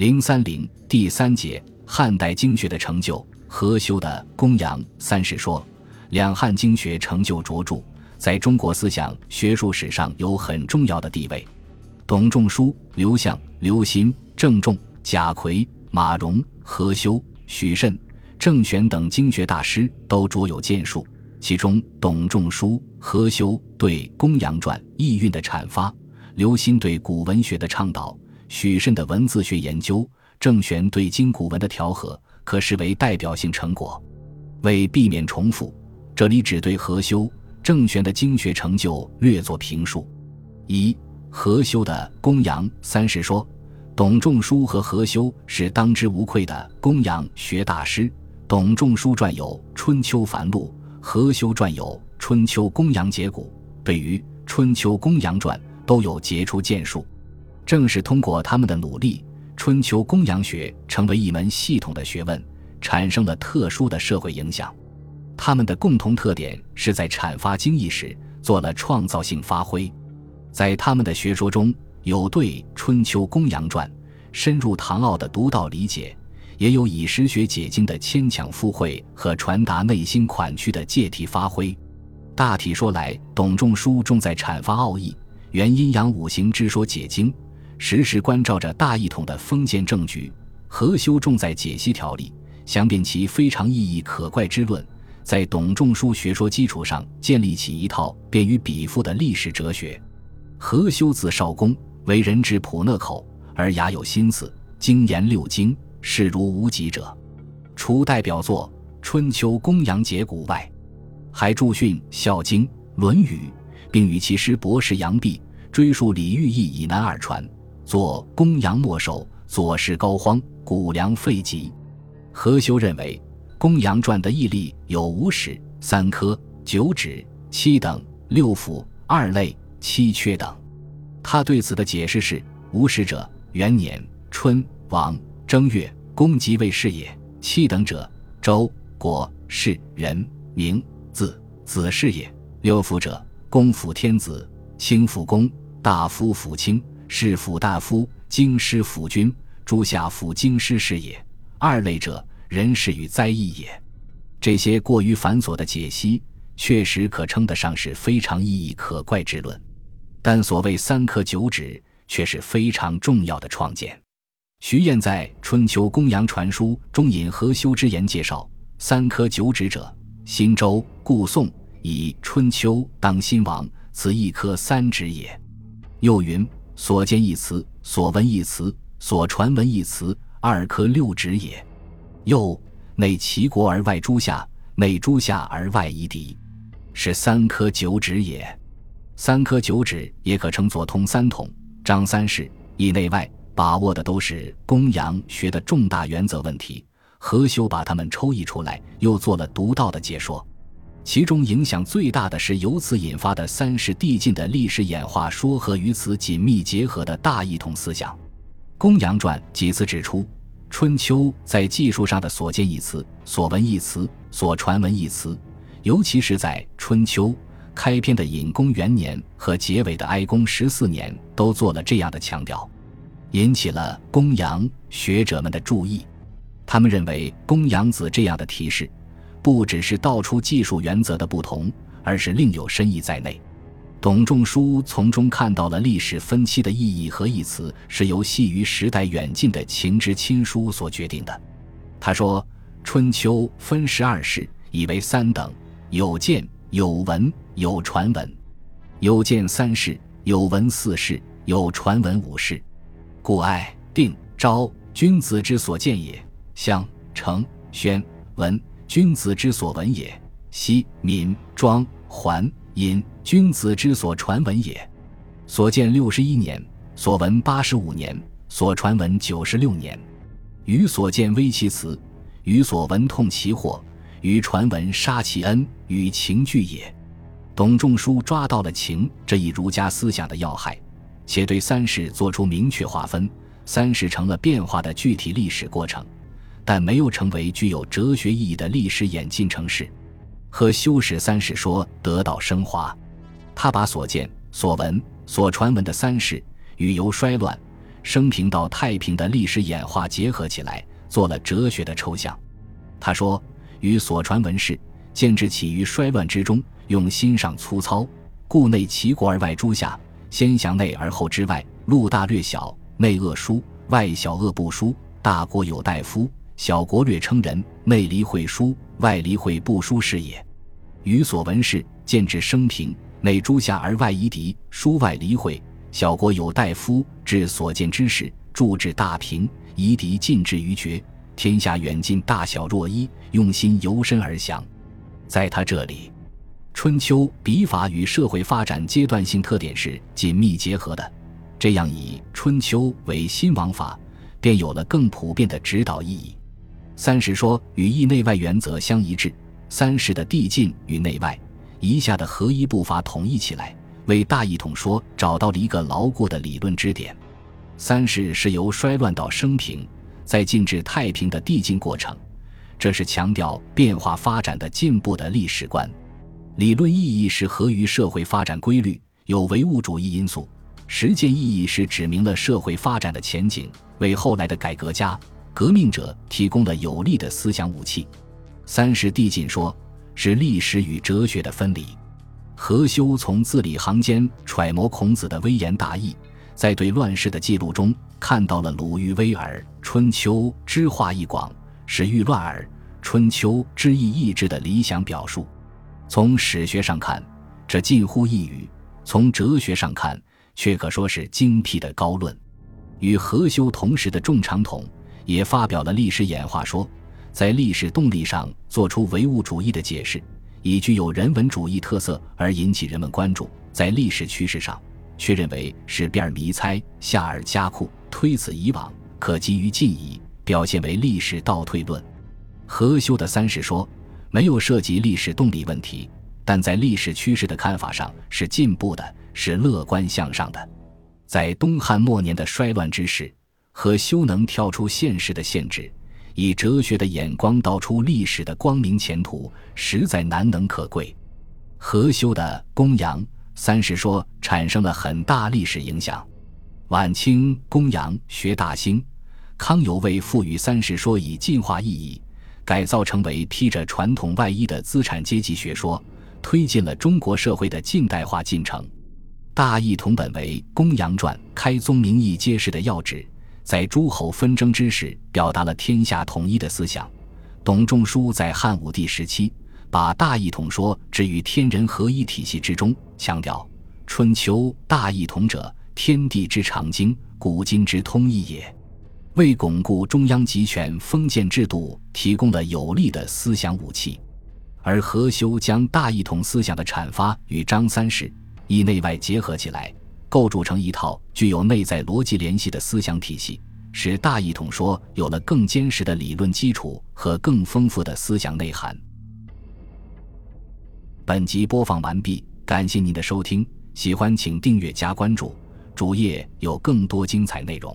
[0.00, 3.22] 零三零第三节汉代经学的成就。
[3.46, 5.60] 何修的《公羊三世说》，
[6.08, 7.82] 两汉经学成就卓著，
[8.16, 11.46] 在中国思想学术史上有很重要的地位。
[12.06, 17.94] 董仲舒、刘向、刘歆、郑重、贾逵、马融、何修、许慎、
[18.38, 21.06] 郑玄等经学大师都卓有建树。
[21.40, 25.94] 其中，董仲舒、何修对《公羊传》意蕴的阐发，
[26.36, 28.16] 刘歆对古文学的倡导，
[28.50, 30.06] 许慎的文字学研究，
[30.40, 32.20] 郑玄对今古文的调和。
[32.42, 34.02] 可视为代表性成果。
[34.62, 35.72] 为避免重复，
[36.16, 37.30] 这里只对何修、
[37.62, 40.04] 郑玄的经学成就略作评述。
[40.66, 40.96] 一、
[41.30, 43.46] 何修的《公羊三世说》，
[43.94, 48.10] 董仲舒和何修是当之无愧的公羊学大师。
[48.48, 51.84] 董仲舒撰有《春秋繁露》，何修撰有
[52.18, 53.52] 《春秋公羊节骨》，
[53.84, 55.56] 对于《春秋公羊传》
[55.86, 57.06] 都有杰出建树。
[57.70, 59.24] 正是通过他们的努力。
[59.56, 62.44] 春秋公羊学成为一门系统的学问，
[62.80, 64.74] 产生了特殊的社会影响。
[65.36, 69.88] 他们的共同特点是在阐发经义时做了创造性发挥。
[70.50, 73.88] 在他们的学说中有对《春秋公羊传》
[74.32, 76.16] 深入唐奥的独到理解，
[76.58, 81.78] 也有以实学解经的牵强附会和传达内心款曲的借题发挥。
[82.34, 85.16] 大体说来，董仲舒重在阐发奥义，
[85.52, 87.32] 原阴阳五行之说解经。
[87.82, 90.30] 时时关照着大一统的封建政局，
[90.68, 92.30] 何修重在解析条理，
[92.66, 94.86] 详辨其非常意义可怪之论，
[95.24, 100.00] 在董仲舒学说基础上建立起一套便于比附的历史哲学。
[100.58, 107.16] 何修字少公，为人质朴讷口，而雅有心思，精研六经，视如无己者。
[107.74, 110.70] 除代表作《春秋公羊节骨》外，
[111.32, 113.50] 还著训《孝经》《论语》，
[113.90, 115.40] 并与其师博士杨弼
[115.72, 117.42] 追溯李寓意以南二传。
[117.90, 121.72] 作《公羊末首》，左氏高肓，谷梁废疾。
[122.30, 123.20] 何修认为，
[123.58, 130.56] 《公羊传》的义例有五史、三科、九指、七等、六府、二类、七缺等。
[131.20, 132.40] 他对此的解释是：
[132.70, 134.00] 五史者，元年
[134.30, 137.08] 春王正月，公即位是也；
[137.40, 138.08] 七等者，
[138.40, 140.24] 周国士人
[140.54, 140.80] 名
[141.12, 142.28] 字子是也；
[142.62, 144.48] 六府者，公辅天子，
[144.78, 145.50] 卿辅公，
[145.82, 146.80] 大夫辅卿。
[147.12, 149.34] 是辅大夫，京师辅君，
[149.64, 151.20] 诸下辅京师是也。
[151.58, 153.82] 二类者，人事与灾异也。
[154.40, 156.22] 这些过于繁琐的解析，
[156.56, 159.60] 确实可称得上是非常意义可怪之论。
[160.22, 164.00] 但所谓三科九指，却是非常重要的创建。
[164.60, 169.92] 徐彦在《春秋公羊传书》中引何修之言介绍：三科九指者，
[170.24, 171.50] 新周故宋
[171.82, 175.38] 以春秋当新王，此一科三指也。
[175.98, 176.48] 又云。
[176.80, 181.62] 所见一词，所闻一词，所传闻一词，二科六指也。
[182.24, 182.58] 又
[182.96, 186.38] 内齐国而外诸夏，内诸夏而外夷狄，
[186.94, 188.58] 是三科九指也。
[189.14, 191.46] 三科九指也可称作通三统、
[191.84, 196.82] 张三世，以内外把握的都是公羊学的重大原则问题。
[197.18, 200.44] 何修把它们抽绎出来，又做了独到的解说。
[201.02, 208.16] 其中影响最大的是由此引发的三世递进的历史演化说和与此紧密结合的大一统思想。
[208.78, 210.26] 公羊传几次指出，
[210.68, 215.36] 春秋在技术上的所见一词、所闻一词、所传闻一词，
[215.82, 217.34] 尤其是在春秋
[217.74, 222.70] 开篇的隐公元年和结尾的哀公十四年，都做了这样的强调，
[223.32, 226.06] 引起了公羊学者们的注意。
[226.64, 228.88] 他们认为公羊子这样的提示。
[229.42, 233.40] 不只是道出技术原则的不同，而是另有深意在内。
[234.00, 241.40] 董仲舒从中看到了历史分期的意义和义词是由系于时代远近的情之亲疏所决定的。
[242.00, 242.46] 他说
[242.82, 245.52] ：“春秋分十二世，以为三等：
[245.90, 248.36] 有见、有闻、有传闻。
[249.00, 252.62] 有见三世，有闻四世，有传闻五世。
[253.20, 256.14] 故爱、定、昭，君子之所见也；
[256.54, 258.02] 相、成、宣、
[258.36, 258.58] 文。”
[258.90, 260.20] 君子之所闻也，
[260.50, 264.90] 昔、闵、庄、桓、尹，君子之所传闻也。
[265.46, 266.60] 所见六十一年，
[266.96, 269.96] 所闻八十五年，所传闻九十六年。
[270.64, 271.96] 予所见微其辞，
[272.42, 273.80] 予所闻痛其祸，
[274.22, 276.92] 予传闻杀其恩，与情俱也。
[277.54, 280.76] 董仲舒抓到了情这一儒家思想的要害，
[281.26, 283.30] 且对三世做出明确划分，
[283.64, 286.04] 三世成了变化的具体历史过程。
[286.72, 289.90] 但没有成为具有哲学意义的历史演进程式，
[290.48, 292.96] 和修史三世说得到升华。
[293.56, 296.40] 他把所见、所闻、所传闻的三世
[296.76, 297.58] 与由衰乱、
[298.04, 302.38] 生平到太平的历史演化结合起来，做了哲学的抽象。
[303.00, 303.42] 他说
[303.82, 304.78] ：“与所传文事，
[305.12, 308.06] 见之起于衰乱之中，用心上粗糙，
[308.46, 309.98] 故内齐国而外诸夏，
[310.30, 314.94] 先降内而后知外，路大略小，内恶疏，外小恶不疏。
[315.20, 316.30] 大国有大夫，
[316.60, 320.44] 小国略称人，内离会疏，外离会不疏是也。
[321.04, 325.58] 与所闻事，见之生平，内诸夏而外夷狄，疏外离会。
[325.90, 331.02] 小国有大夫，至所见之事，著至大平，夷狄尽至于绝。”
[331.34, 334.62] 天下远近大小若一，用心由身而详。
[335.26, 336.12] 在他这里，
[336.74, 341.12] 春秋笔法与社会发展阶段性特点是紧密结合的。
[341.58, 343.98] 这样以春秋为新王法，
[344.42, 346.36] 便有了更普遍的指导意义。
[347.02, 349.32] 三十说与义内外原则相一致，
[349.70, 351.40] 三史的递进与内外
[351.78, 353.74] 一下的合一步伐统一起来，
[354.04, 357.16] 为大一统说找到了一个牢固的理论支点。
[357.78, 359.88] 三史是由衰乱到升平。
[360.26, 362.14] 再进至太平的递进过程，
[362.78, 365.90] 这是强调变化发展的进步的历史观。
[366.56, 370.46] 理论意义是合于社会发展规律，有唯物主义因素；
[370.86, 375.18] 实践意义是指明了社会发展的前景，为后来的改革家、
[375.60, 378.08] 革命者提供了有力的思想武器。
[378.64, 379.76] 三是递进说，
[380.14, 381.84] 是历史与哲学的分离。
[382.56, 386.16] 何修从字里行间揣摩孔子的微言大义。
[386.54, 391.54] 在对乱世的记录中，看到了鲁豫微耳，春秋之化一广，
[391.84, 392.66] 始欲乱耳，
[393.02, 395.46] 春秋之意意志的理想表述。
[396.08, 397.22] 从史学上看，
[397.68, 398.66] 这近乎一语；
[399.04, 400.18] 从哲学上看，
[400.54, 402.34] 却可说是精辟的高论。
[402.98, 404.86] 与何修同时的仲长统
[405.24, 406.88] 也发表了历史演化说，
[407.32, 410.22] 在历史动力上做出唯物主义的解释，
[410.62, 413.48] 以具有人文主义特色而引起人们关注。
[413.72, 414.80] 在历史趋势上。
[415.20, 422.02] 却认为是变而迷猜，下尔加库，推此以往，可及于近矣，表现为历史倒退论。
[422.66, 423.86] 何修的三世说
[424.30, 426.08] 没有涉及历史动力问题，
[426.42, 430.68] 但在历史趋势的看法上是进步的，是乐观向上的。
[431.26, 433.30] 在东汉末年的衰乱之时，
[433.72, 435.90] 何修能跳出现实的限制，
[436.34, 441.16] 以哲学的眼光道出历史的光明前途，实在难能可贵。
[441.78, 443.20] 何修的《公羊》。
[443.56, 446.26] 三世说产生了很大历史影响。
[446.88, 449.04] 晚清公羊学大兴，
[449.58, 452.22] 康有为赋予三世说以进化意义，
[452.64, 456.02] 改造成为披着传统外衣的资产阶级学说，
[456.40, 458.88] 推进了中国社会的近代化进程。
[459.52, 463.26] 大义同本为《公羊传》开宗明义揭示的要旨，
[463.62, 467.10] 在诸侯纷争之时表达了天下统一的思想。
[467.62, 469.52] 董仲舒在汉武帝时期。
[469.92, 473.68] 把大一统说置于天人合一体系之中，强调
[474.06, 478.72] 春秋大一统者，天地之常经，古今之通义也，
[479.34, 484.20] 为巩固中央集权封建制度提供了有力的思想武器。
[484.82, 488.32] 而何修将大一统思想的阐发与张三世
[488.68, 489.92] 以内外结合起来，
[490.30, 493.60] 构筑成一套具有内在逻辑联系的思想体系，
[493.92, 498.96] 使大一统说有了更坚实的理论基础和更丰富的思想内涵。
[501.26, 505.52] 本集播放完毕，感谢您的收听，喜欢请订阅加关注，
[505.96, 507.94] 主页有更多精彩内容。